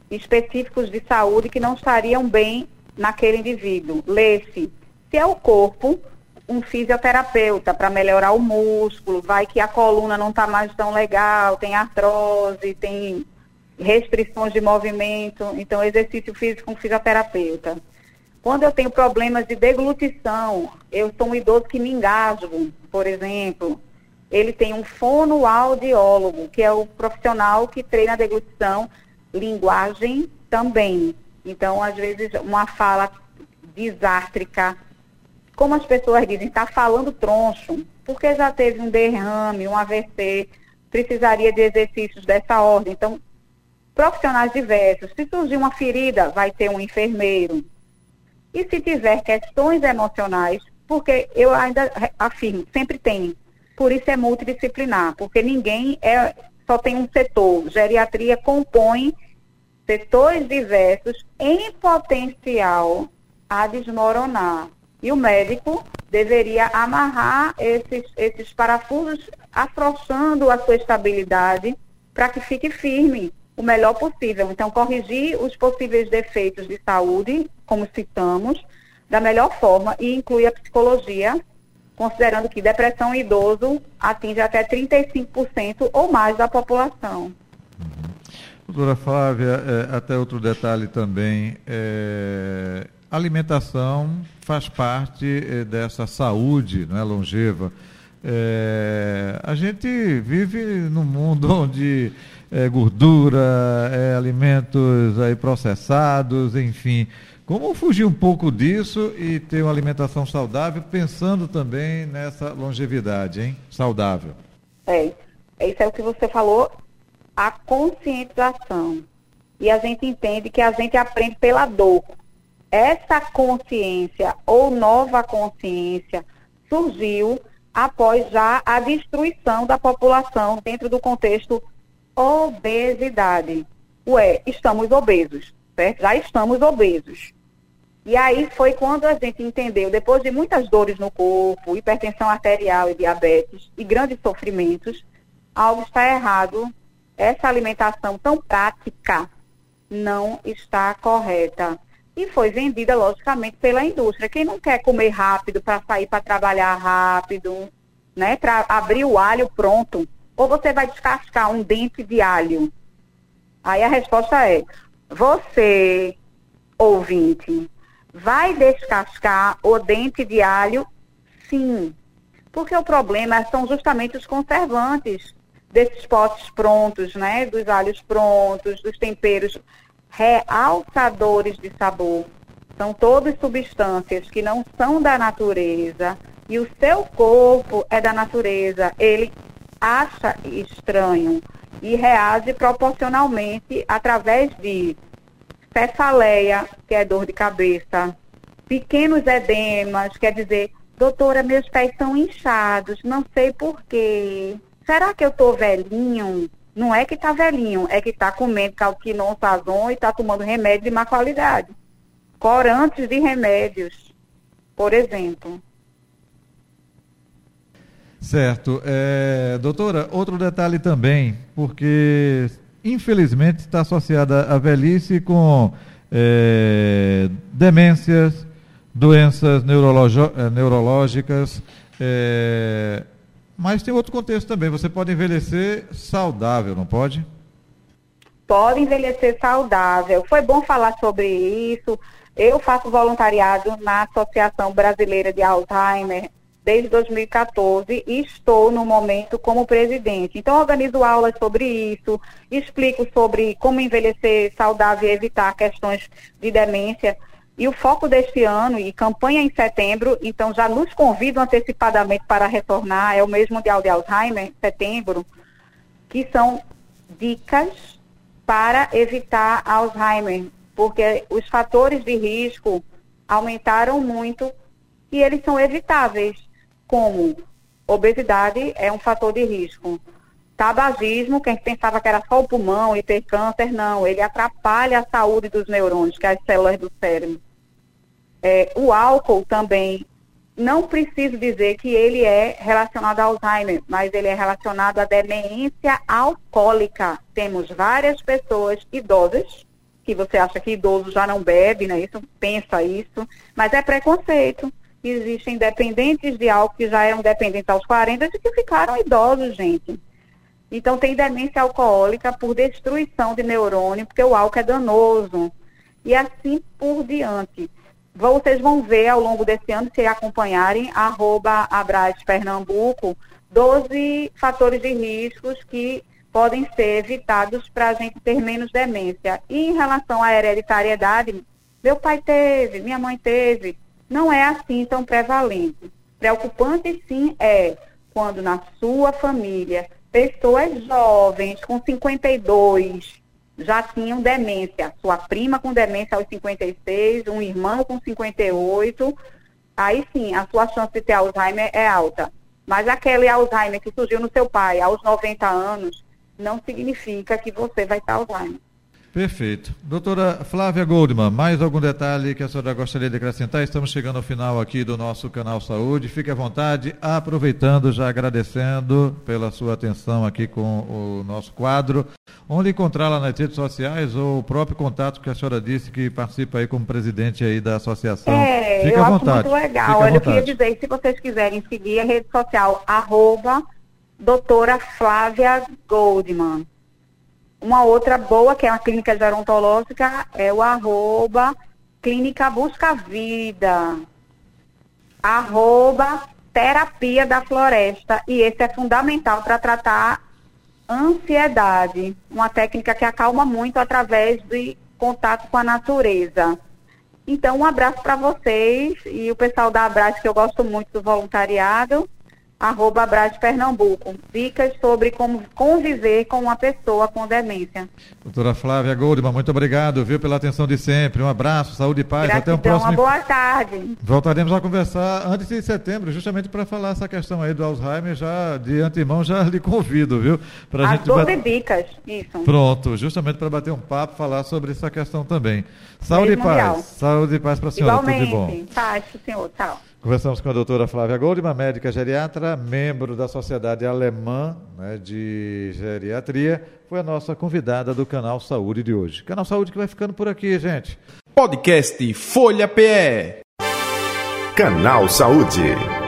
específicos 0.09 0.89
de 0.89 1.01
saúde 1.07 1.50
que 1.50 1.59
não 1.59 1.74
estariam 1.74 2.27
bem 2.27 2.67
naquele 2.97 3.38
indivíduo. 3.38 4.03
Lê-se, 4.05 4.71
se 5.09 5.17
é 5.17 5.25
o 5.25 5.35
corpo, 5.35 6.00
um 6.47 6.62
fisioterapeuta 6.62 7.74
para 7.74 7.89
melhorar 7.89 8.31
o 8.31 8.39
músculo, 8.39 9.21
vai 9.21 9.45
que 9.45 9.59
a 9.59 9.67
coluna 9.67 10.17
não 10.17 10.29
está 10.29 10.45
mais 10.45 10.74
tão 10.75 10.91
legal, 10.91 11.57
tem 11.57 11.75
artrose, 11.75 12.74
tem 12.75 13.25
restrições 13.79 14.53
de 14.53 14.62
movimento, 14.62 15.43
então 15.57 15.83
exercício 15.83 16.33
físico 16.33 16.65
com 16.65 16.75
fisioterapeuta. 16.75 17.77
Quando 18.41 18.63
eu 18.63 18.71
tenho 18.71 18.91
problemas 18.91 19.47
de 19.47 19.55
deglutição, 19.55 20.71
eu 20.91 21.12
sou 21.17 21.29
um 21.29 21.35
idoso 21.35 21.63
que 21.63 21.79
me 21.79 21.89
engasgo, 21.89 22.71
por 22.91 23.07
exemplo, 23.07 23.81
ele 24.29 24.53
tem 24.53 24.74
um 24.74 24.83
fonoaudiólogo, 24.83 26.47
que 26.50 26.62
é 26.62 26.71
o 26.71 26.85
profissional 26.85 27.67
que 27.67 27.81
treina 27.81 28.13
a 28.13 28.15
deglutição, 28.15 28.89
linguagem 29.38 30.30
também. 30.50 31.13
Então, 31.44 31.84
às 31.84 31.96
vezes, 31.96 32.32
uma 32.42 32.65
fala 32.65 33.12
desástrica, 33.75 34.77
como 35.56 35.75
as 35.75 35.86
pessoas 35.86 36.27
dizem, 36.27 36.48
está 36.48 36.65
falando 36.65 37.12
troncho, 37.12 37.86
porque 38.04 38.34
já 38.36 38.51
teve 38.51 38.80
um 38.80 38.89
derrame, 38.89 39.68
um 39.68 39.77
AVC, 39.77 40.50
precisaria 40.89 41.51
de 41.51 41.62
exercícios 41.62 42.25
dessa 42.25 42.62
ordem. 42.62 42.94
Então, 42.94 43.20
profissionais 43.94 44.51
diversos. 44.51 45.12
Se 45.15 45.27
surgir 45.27 45.58
uma 45.58 45.72
ferida, 45.72 46.30
vai 46.30 46.51
ter 46.51 46.70
um 46.70 46.80
enfermeiro. 46.80 47.63
E 48.54 48.63
se 48.63 48.80
tiver 48.80 49.22
questões 49.22 49.84
emocionais, 49.84 50.62
porque 50.88 51.30
eu 51.36 51.54
ainda 51.54 51.92
afirmo, 52.18 52.65
sempre 52.74 52.98
tem 52.98 53.36
por 53.75 53.92
isso 53.92 54.10
é 54.10 54.15
multidisciplinar, 54.15 55.15
porque 55.15 55.42
ninguém 55.42 55.98
é, 56.01 56.34
só 56.65 56.77
tem 56.77 56.96
um 56.96 57.08
setor. 57.12 57.70
Geriatria 57.70 58.38
compõe 58.38 59.13
setores 59.86 60.48
diversos 60.48 61.25
em 61.39 61.72
potencial 61.74 63.08
a 63.50 63.68
desmoronar. 63.68 64.70
E 65.01 65.12
o 65.12 65.15
médico 65.15 65.84
deveria 66.10 66.68
amarrar 66.68 67.54
esses, 67.60 68.04
esses 68.18 68.51
parafusos, 68.54 69.30
afrouxando 69.54 70.50
a 70.50 70.58
sua 70.58 70.75
estabilidade 70.75 71.77
para 72.13 72.30
que 72.30 72.39
fique 72.39 72.70
firme 72.70 73.34
o 73.56 73.62
melhor 73.62 73.94
possível. 73.94 74.51
Então, 74.51 74.72
corrigir 74.72 75.42
os 75.42 75.56
possíveis 75.56 76.10
defeitos 76.10 76.68
de 76.68 76.80
saúde, 76.84 77.50
como 77.65 77.88
citamos, 77.94 78.65
da 79.10 79.20
melhor 79.20 79.60
forma 79.60 79.96
e 80.00 80.15
inclui 80.15 80.46
a 80.46 80.51
psicologia 80.51 81.39
considerando 81.96 82.50
que 82.50 82.62
depressão 82.62 83.15
idoso 83.15 83.82
atinge 84.00 84.42
até 84.42 84.63
35% 84.63 85.89
ou 85.94 86.12
mais 86.12 86.36
da 86.36 86.48
população. 86.48 87.34
Uhum. 87.80 88.14
Doutora 88.67 88.95
Flávia, 88.95 89.63
é, 89.91 89.95
até 89.95 90.17
outro 90.17 90.39
detalhe 90.39 90.88
também, 90.88 91.55
é, 91.67 92.88
alimentação 93.12 94.25
faz 94.41 94.67
parte 94.67 95.25
é, 95.25 95.63
dessa 95.63 96.07
saúde 96.07 96.88
não 96.89 96.98
é, 96.98 97.03
longeva. 97.03 97.72
É, 98.24 99.39
a 99.43 99.53
gente 99.53 99.88
vive 100.22 100.57
num 100.89 101.03
mundo 101.03 101.45
onde 101.53 102.12
é 102.51 102.67
gordura, 102.67 103.38
é 103.91 104.15
alimentos 104.15 105.19
aí 105.19 105.36
processados, 105.36 106.55
enfim. 106.55 107.07
Como 107.45 107.75
fugir 107.75 108.03
um 108.03 108.12
pouco 108.12 108.51
disso 108.51 109.13
e 109.15 109.39
ter 109.39 109.62
uma 109.62 109.72
alimentação 109.72 110.25
saudável, 110.25 110.81
pensando 110.81 111.48
também 111.48 112.07
nessa 112.07 112.51
longevidade, 112.51 113.41
hein? 113.41 113.57
Saudável. 113.69 114.31
É, 114.88 115.05
isso 115.60 115.84
é 115.84 115.88
o 115.88 115.91
que 115.91 116.01
você 116.01 116.27
falou, 116.27 116.72
a 117.36 117.51
conscientização. 117.51 119.04
E 119.60 119.70
a 119.70 119.77
gente 119.80 120.06
entende 120.06 120.50
que 120.50 120.62
a 120.62 120.72
gente 120.72 120.98
aprende 120.98 121.36
pela 121.38 121.65
dor. 121.65 122.04
Essa 122.72 123.22
consciência 123.22 124.36
ou 124.46 124.70
nova 124.70 125.24
consciência 125.24 126.25
surgiu 126.68 127.39
após 127.74 128.30
já 128.32 128.62
a 128.65 128.80
destruição 128.80 129.65
da 129.65 129.77
população 129.77 130.60
dentro 130.63 130.89
do 130.89 131.00
contexto 131.00 131.62
obesidade. 132.15 133.65
Ué, 134.08 134.42
estamos 134.46 134.92
obesos, 134.92 135.54
certo? 135.75 136.01
Já 136.01 136.15
estamos 136.15 136.62
obesos. 136.62 137.34
E 138.06 138.15
aí 138.15 138.48
foi 138.51 138.74
quando 138.74 139.06
a 139.06 139.13
gente 139.15 139.42
entendeu, 139.42 139.89
depois 139.89 140.22
de 140.22 140.30
muitas 140.30 140.70
dores 140.70 141.00
no 141.00 141.10
corpo, 141.10 141.75
hipertensão 141.75 142.30
arterial 142.30 142.89
e 142.89 142.96
diabetes 142.96 143.72
e 143.75 143.84
grandes 143.84 144.20
sofrimentos, 144.22 145.04
algo 145.54 145.82
está 145.82 146.08
errado. 146.08 146.72
Essa 147.17 147.48
alimentação 147.48 148.17
tão 148.17 148.38
prática 148.38 149.29
não 149.89 150.39
está 150.43 150.93
correta. 150.95 151.79
E 152.15 152.27
foi 152.27 152.50
vendida, 152.50 152.95
logicamente, 152.95 153.57
pela 153.57 153.84
indústria. 153.84 154.29
Quem 154.29 154.45
não 154.45 154.60
quer 154.60 154.79
comer 154.79 155.10
rápido 155.10 155.62
para 155.62 155.81
sair 155.86 156.07
para 156.07 156.24
trabalhar 156.24 156.75
rápido, 156.75 157.69
né? 158.15 158.38
Para 158.38 158.65
abrir 158.69 159.03
o 159.05 159.17
alho 159.17 159.50
pronto. 159.50 160.07
Ou 160.36 160.48
você 160.48 160.72
vai 160.72 160.88
descascar 160.88 161.51
um 161.51 161.62
dente 161.62 162.03
de 162.03 162.22
alho? 162.22 162.72
Aí 163.63 163.84
a 163.84 163.89
resposta 163.89 164.48
é: 164.48 164.63
você, 165.10 166.17
ouvinte, 166.77 167.69
Vai 168.17 168.53
descascar 168.53 169.60
o 169.62 169.77
dente 169.77 170.24
de 170.24 170.41
alho? 170.41 170.88
Sim. 171.50 171.93
Porque 172.50 172.74
o 172.74 172.81
problema 172.81 173.43
são 173.51 173.67
justamente 173.67 174.15
os 174.15 174.25
conservantes 174.25 175.36
desses 175.75 176.05
potes 176.05 176.50
prontos, 176.51 177.13
né? 177.15 177.46
Dos 177.46 177.67
alhos 177.67 178.01
prontos, 178.01 178.82
dos 178.82 178.98
temperos 178.98 179.60
realçadores 180.10 181.58
de 181.58 181.70
sabor. 181.77 182.24
São 182.77 182.94
todas 182.94 183.38
substâncias 183.38 184.29
que 184.29 184.41
não 184.41 184.63
são 184.77 185.01
da 185.01 185.17
natureza 185.17 186.17
e 186.48 186.58
o 186.60 186.70
seu 186.79 187.03
corpo 187.03 187.86
é 187.89 188.00
da 188.00 188.13
natureza. 188.13 188.94
Ele 188.98 189.34
acha 189.82 190.38
estranho 190.46 191.41
e 191.82 191.96
reage 191.96 192.53
proporcionalmente 192.53 193.84
através 193.86 194.55
de 194.58 194.96
cefaleia, 195.77 196.70
que 196.88 196.96
é 196.96 197.03
dor 197.03 197.25
de 197.25 197.34
cabeça, 197.34 198.15
pequenos 198.65 199.27
edemas, 199.27 200.15
quer 200.15 200.32
dizer, 200.32 200.72
doutora, 200.98 201.44
meus 201.44 201.67
pés 201.67 201.91
estão 201.91 202.15
inchados, 202.15 203.01
não 203.03 203.25
sei 203.34 203.51
porquê. 203.51 204.58
Será 204.86 205.13
que 205.13 205.25
eu 205.25 205.30
estou 205.30 205.56
velhinho? 205.56 206.50
Não 206.75 206.94
é 206.94 207.06
que 207.06 207.15
está 207.15 207.34
velhinho, 207.34 207.88
é 207.89 208.01
que 208.01 208.10
está 208.10 208.32
comendo 208.32 208.75
calquinon, 208.75 209.36
sazon 209.39 209.89
e 209.89 209.94
está 209.94 210.12
tomando 210.12 210.44
remédio 210.44 210.84
de 210.84 210.92
má 210.92 211.06
qualidade. 211.06 211.70
Corantes 212.38 213.08
de 213.08 213.20
remédios, 213.20 214.13
por 214.75 214.94
exemplo. 214.94 215.62
Certo. 218.20 218.82
É, 218.84 219.58
doutora, 219.60 220.10
outro 220.12 220.38
detalhe 220.38 220.80
também, 220.80 221.38
porque 221.56 222.50
infelizmente, 222.86 223.62
está 223.62 223.82
associada 223.82 224.44
à 224.44 224.60
velhice 224.60 225.20
com 225.20 225.74
é, 226.12 227.27
demências, 227.51 228.46
doenças 228.94 229.63
eh, 229.63 230.50
neurológicas, 230.51 231.63
é, 232.00 233.04
mas 233.57 233.83
tem 233.83 233.93
outro 233.93 234.12
contexto 234.12 234.47
também. 234.47 234.69
Você 234.69 234.89
pode 234.89 235.12
envelhecer 235.12 235.88
saudável, 235.93 236.75
não 236.75 236.85
pode? 236.85 237.25
Pode 238.47 238.79
envelhecer 238.79 239.38
saudável. 239.39 240.24
Foi 240.27 240.41
bom 240.41 240.62
falar 240.62 240.95
sobre 241.00 241.27
isso. 241.27 242.00
Eu 242.35 242.59
faço 242.59 242.91
voluntariado 242.91 243.77
na 243.81 244.03
Associação 244.03 244.74
Brasileira 244.74 245.31
de 245.31 245.41
Alzheimer 245.41 246.29
desde 246.65 246.89
2014 246.89 248.03
e 248.07 248.21
estou 248.21 248.71
no 248.71 248.83
momento 248.83 249.38
como 249.38 249.67
presidente. 249.67 250.39
Então, 250.39 250.59
organizo 250.59 251.03
aulas 251.03 251.35
sobre 251.38 251.63
isso, 251.63 252.19
explico 252.50 253.07
sobre 253.13 253.55
como 253.59 253.79
envelhecer 253.79 254.51
saudável 254.57 255.07
e 255.07 255.12
evitar 255.12 255.55
questões 255.55 256.09
de 256.41 256.51
demência. 256.51 257.15
E 257.57 257.67
o 257.67 257.71
foco 257.71 258.07
deste 258.09 258.43
ano, 258.43 258.77
e 258.77 258.91
campanha 258.91 259.41
em 259.41 259.50
setembro, 259.53 260.17
então 260.21 260.53
já 260.53 260.67
nos 260.67 260.93
convidam 260.93 261.43
antecipadamente 261.43 262.25
para 262.27 262.47
retornar, 262.47 263.15
é 263.15 263.24
o 263.24 263.27
mesmo 263.27 263.55
Mundial 263.55 263.81
de 263.81 263.88
Alzheimer, 263.88 264.51
setembro, 264.59 265.25
que 266.09 266.27
são 266.31 266.62
dicas 267.17 267.97
para 268.45 268.89
evitar 268.91 269.62
Alzheimer, 269.65 270.45
porque 270.75 271.24
os 271.29 271.47
fatores 271.47 272.03
de 272.03 272.17
risco 272.17 272.83
aumentaram 273.27 274.01
muito 274.01 274.51
e 275.12 275.24
eles 275.24 275.41
são 275.43 275.57
evitáveis, 275.57 276.38
como 276.85 277.38
obesidade 277.88 278.74
é 278.75 278.91
um 278.91 279.00
fator 279.00 279.31
de 279.31 279.45
risco. 279.45 280.00
Tabagismo, 280.55 281.41
quem 281.41 281.57
pensava 281.57 282.00
que 282.00 282.07
era 282.07 282.24
só 282.27 282.39
o 282.39 282.47
pulmão 282.47 282.95
e 282.95 283.03
ter 283.03 283.21
câncer, 283.21 283.71
não, 283.71 284.07
ele 284.07 284.21
atrapalha 284.21 285.00
a 285.00 285.05
saúde 285.09 285.50
dos 285.50 285.67
neurônios, 285.67 286.17
que 286.17 286.25
é 286.25 286.31
as 286.31 286.43
células 286.45 286.77
do 286.77 286.91
cérebro. 287.00 287.41
É, 288.41 288.71
o 288.75 288.93
álcool 288.93 289.45
também, 289.45 290.05
não 290.55 290.83
preciso 290.83 291.38
dizer 291.38 291.75
que 291.75 291.89
ele 291.89 292.24
é 292.24 292.55
relacionado 292.57 293.19
ao 293.19 293.38
Alzheimer, 293.43 293.81
mas 293.88 294.13
ele 294.13 294.27
é 294.27 294.33
relacionado 294.33 295.00
à 295.00 295.05
demência 295.05 296.00
alcoólica. 296.07 297.19
Temos 297.33 297.69
várias 297.69 298.21
pessoas 298.21 298.88
idosas, 298.93 299.65
que 300.05 300.15
você 300.15 300.38
acha 300.38 300.59
que 300.59 300.71
idoso 300.71 301.12
já 301.12 301.27
não 301.27 301.43
bebe, 301.43 301.88
né? 301.88 302.00
Isso, 302.00 302.21
pensa 302.39 302.81
isso, 302.81 303.27
mas 303.55 303.74
é 303.74 303.81
preconceito. 303.81 304.71
Existem 305.03 305.57
dependentes 305.57 306.38
de 306.38 306.47
álcool 306.47 306.77
que 306.77 306.88
já 306.88 307.03
eram 307.03 307.21
dependentes 307.21 307.69
aos 307.69 307.85
40 307.85 308.25
e 308.25 308.39
que 308.39 308.51
ficaram 308.53 308.97
idosos, 308.97 309.55
gente. 309.55 310.00
Então, 310.75 310.98
tem 310.98 311.15
demência 311.15 311.62
alcoólica 311.62 312.34
por 312.34 312.53
destruição 312.53 313.34
de 313.34 313.41
neurônio, 313.44 314.05
porque 314.05 314.22
o 314.22 314.36
álcool 314.36 314.60
é 314.60 314.63
danoso. 314.63 315.50
E 316.03 316.13
assim 316.13 316.62
por 316.77 317.01
diante. 317.05 317.72
Vocês 318.13 318.60
vão 318.60 318.82
ver 318.82 319.08
ao 319.08 319.22
longo 319.22 319.46
desse 319.46 319.72
ano, 319.72 319.89
se 319.96 320.05
acompanharem, 320.05 320.91
arroba 320.94 321.65
Abras 321.72 322.22
Pernambuco, 322.25 323.17
12 323.50 324.34
fatores 324.36 324.82
de 324.82 324.94
riscos 324.94 325.63
que 325.63 326.03
podem 326.29 326.67
ser 326.75 327.05
evitados 327.05 327.70
para 327.70 327.89
a 327.89 327.94
gente 327.94 328.20
ter 328.20 328.41
menos 328.41 328.70
demência. 328.70 329.41
E 329.50 329.70
em 329.70 329.74
relação 329.74 330.22
à 330.22 330.34
hereditariedade, 330.34 331.41
meu 331.82 331.96
pai 331.96 332.22
teve, 332.22 332.82
minha 332.82 333.00
mãe 333.00 333.17
teve, 333.17 333.77
não 334.10 334.32
é 334.32 334.44
assim 334.44 334.84
tão 334.84 335.05
prevalente. 335.05 335.89
Preocupante 336.20 337.01
sim 337.08 337.34
é 337.39 337.77
quando 338.13 338.41
na 338.41 338.62
sua 338.77 339.13
família 339.13 339.89
pessoas 340.15 340.81
jovens 340.86 341.60
com 341.65 341.81
52 341.86 343.22
já 343.57 343.84
tinham 343.84 344.22
demência. 344.22 344.93
Sua 345.01 345.17
prima 345.17 345.60
com 345.60 345.74
demência 345.74 346.15
aos 346.15 346.25
56, 346.29 347.27
um 347.27 347.41
irmão 347.41 347.84
com 347.84 348.00
58. 348.00 349.17
Aí 349.75 350.07
sim, 350.13 350.34
a 350.34 350.48
sua 350.50 350.69
chance 350.69 350.93
de 350.93 351.01
ter 351.01 351.12
Alzheimer 351.12 351.69
é 351.74 351.86
alta. 351.86 352.31
Mas 352.65 352.88
aquele 352.88 353.27
Alzheimer 353.27 353.81
que 353.81 353.91
surgiu 353.91 354.22
no 354.22 354.31
seu 354.31 354.50
pai 354.50 354.79
aos 354.79 355.03
90 355.03 355.45
anos 355.45 356.05
não 356.39 356.62
significa 356.65 357.38
que 357.38 357.51
você 357.51 357.86
vai 357.86 358.00
ter 358.00 358.13
Alzheimer. 358.13 358.62
Perfeito. 359.15 359.74
Doutora 359.81 360.41
Flávia 360.43 360.84
Goldman, 360.84 361.31
mais 361.31 361.62
algum 361.62 361.79
detalhe 361.79 362.36
que 362.36 362.43
a 362.43 362.50
senhora 362.50 362.74
gostaria 362.74 363.10
de 363.10 363.15
acrescentar? 363.15 363.63
Estamos 363.63 363.89
chegando 363.89 364.17
ao 364.17 364.22
final 364.22 364.60
aqui 364.60 364.84
do 364.84 364.98
nosso 364.98 365.29
canal 365.29 365.62
Saúde. 365.62 366.10
Fique 366.10 366.29
à 366.29 366.36
vontade, 366.36 366.93
aproveitando, 367.01 367.93
já 367.93 368.10
agradecendo 368.10 369.15
pela 369.25 369.51
sua 369.51 369.72
atenção 369.72 370.25
aqui 370.25 370.48
com 370.48 370.79
o 370.81 371.24
nosso 371.25 371.53
quadro. 371.53 372.05
Onde 372.50 372.72
encontrá-la 372.72 373.22
nas 373.22 373.39
redes 373.39 373.55
sociais 373.55 374.17
ou 374.17 374.39
o 374.39 374.43
próprio 374.43 374.75
contato 374.75 375.22
que 375.22 375.29
a 375.29 375.34
senhora 375.34 375.62
disse 375.62 375.91
que 375.91 376.10
participa 376.10 376.57
aí 376.57 376.67
como 376.67 376.86
presidente 376.86 377.41
aí 377.41 377.62
da 377.62 377.77
associação? 377.77 378.34
É, 378.34 378.81
Fique 378.84 378.98
eu 378.98 379.05
à 379.05 379.10
vontade. 379.12 379.48
acho 379.48 379.50
muito 379.50 379.63
legal. 379.63 380.01
Olha, 380.01 380.15
eu 380.15 380.22
queria 380.22 380.43
dizer, 380.43 380.77
se 380.77 380.88
vocês 380.88 381.17
quiserem 381.22 381.63
seguir 381.69 382.01
a 382.01 382.03
rede 382.03 382.27
social, 382.29 382.84
arroba 382.86 383.63
doutora 384.19 384.77
Flávia 384.77 385.63
Goldman 385.88 386.67
uma 387.65 387.84
outra 387.84 388.15
boa, 388.15 388.55
que 388.55 388.67
é 388.67 388.72
uma 388.72 388.77
clínica 388.77 389.17
gerontológica, 389.17 390.27
é 390.36 390.53
o 390.53 390.62
arroba 390.62 391.55
clínica 392.00 392.48
busca 392.51 392.93
vida, 392.93 393.98
arroba 395.22 396.29
terapia 396.53 397.25
da 397.25 397.41
floresta, 397.41 398.22
e 398.27 398.41
esse 398.41 398.62
é 398.62 398.69
fundamental 398.69 399.41
para 399.41 399.57
tratar 399.57 400.22
ansiedade, 400.88 402.15
uma 402.29 402.48
técnica 402.48 402.93
que 402.93 403.03
acalma 403.03 403.43
muito 403.43 403.77
através 403.77 404.39
de 404.43 404.77
contato 405.00 405.50
com 405.50 405.57
a 405.57 405.63
natureza. 405.63 406.60
Então, 407.25 407.57
um 407.57 407.65
abraço 407.65 408.03
para 408.03 408.15
vocês 408.15 408.93
e 409.07 409.31
o 409.31 409.36
pessoal 409.36 409.72
da 409.72 409.86
Abraço, 409.86 410.22
que 410.22 410.27
eu 410.27 410.34
gosto 410.34 410.63
muito 410.63 410.89
do 410.93 411.01
voluntariado 411.01 412.07
arroba 412.59 413.03
Abraço 413.03 413.39
Pernambuco. 413.39 414.15
Dicas 414.33 414.74
sobre 414.79 415.11
como 415.11 415.44
conviver 415.53 416.25
com 416.25 416.39
uma 416.39 416.55
pessoa 416.55 417.07
com 417.07 417.27
demência. 417.27 417.87
Doutora 418.24 418.53
Flávia 418.53 418.96
Goldman, 418.96 419.31
muito 419.31 419.51
obrigado, 419.51 420.03
viu, 420.03 420.20
pela 420.20 420.37
atenção 420.37 420.65
de 420.65 420.77
sempre. 420.77 421.22
Um 421.22 421.27
abraço, 421.27 421.75
saúde 421.75 422.01
e 422.01 422.03
paz. 422.03 422.27
Gratidão, 422.27 422.55
Até 422.55 422.70
um 422.70 422.72
próximo. 422.72 422.91
Uma 422.91 422.98
boa 422.98 423.20
tarde. 423.20 423.98
Voltaremos 424.01 424.51
a 424.53 424.61
conversar 424.61 425.27
antes 425.27 425.48
de 425.48 425.61
setembro, 425.61 426.11
justamente 426.11 426.50
para 426.50 426.65
falar 426.65 426.91
essa 426.91 427.07
questão 427.07 427.41
aí 427.41 427.53
do 427.53 427.63
Alzheimer. 427.63 428.15
Já 428.15 428.57
de 428.57 428.81
antemão 428.81 429.24
já 429.24 429.44
lhe 429.44 429.59
convido, 429.59 430.20
viu? 430.20 430.39
Pra 430.70 430.85
As 430.85 430.91
gente 430.91 431.05
12 431.05 431.25
bat... 431.25 431.41
dicas, 431.44 431.85
isso. 432.07 432.39
Pronto, 432.39 432.98
justamente 432.98 433.37
para 433.37 433.50
bater 433.50 433.72
um 433.72 433.79
papo, 433.79 434.15
falar 434.15 434.44
sobre 434.44 434.72
essa 434.72 434.89
questão 434.89 435.24
também. 435.24 435.65
Saúde 436.00 436.33
e 436.33 436.37
paz. 436.37 436.48
Mundial. 436.48 436.79
Saúde 436.79 437.35
e 437.35 437.39
paz 437.39 437.59
para 437.59 437.70
a 437.70 437.72
senhora. 437.72 437.94
Igualmente. 437.94 438.31
Tudo 438.31 438.48
de 438.48 438.57
bom. 438.57 438.65
Paz, 438.74 439.03
senhor. 439.25 439.51
Tchau. 439.57 439.81
Conversamos 440.05 440.39
com 440.39 440.48
a 440.48 440.53
doutora 440.53 440.85
Flávia 440.85 441.18
Goldman, 441.18 441.55
médica 441.55 441.91
geriatra, 441.91 442.55
membro 442.55 443.15
da 443.15 443.27
Sociedade 443.27 443.87
Alemã 443.87 444.55
né, 444.77 445.00
de 445.00 445.72
Geriatria. 445.74 446.63
Foi 446.87 447.00
a 447.00 447.03
nossa 447.03 447.35
convidada 447.35 447.91
do 447.91 448.05
Canal 448.05 448.39
Saúde 448.39 448.83
de 448.83 448.94
hoje. 448.94 449.24
Canal 449.24 449.44
Saúde 449.44 449.72
que 449.72 449.79
vai 449.79 449.87
ficando 449.87 450.13
por 450.13 450.27
aqui, 450.27 450.59
gente. 450.59 451.00
Podcast 451.33 452.13
Folha 452.13 452.68
PE. 452.68 453.41
Canal 454.55 455.09
Saúde. 455.09 456.04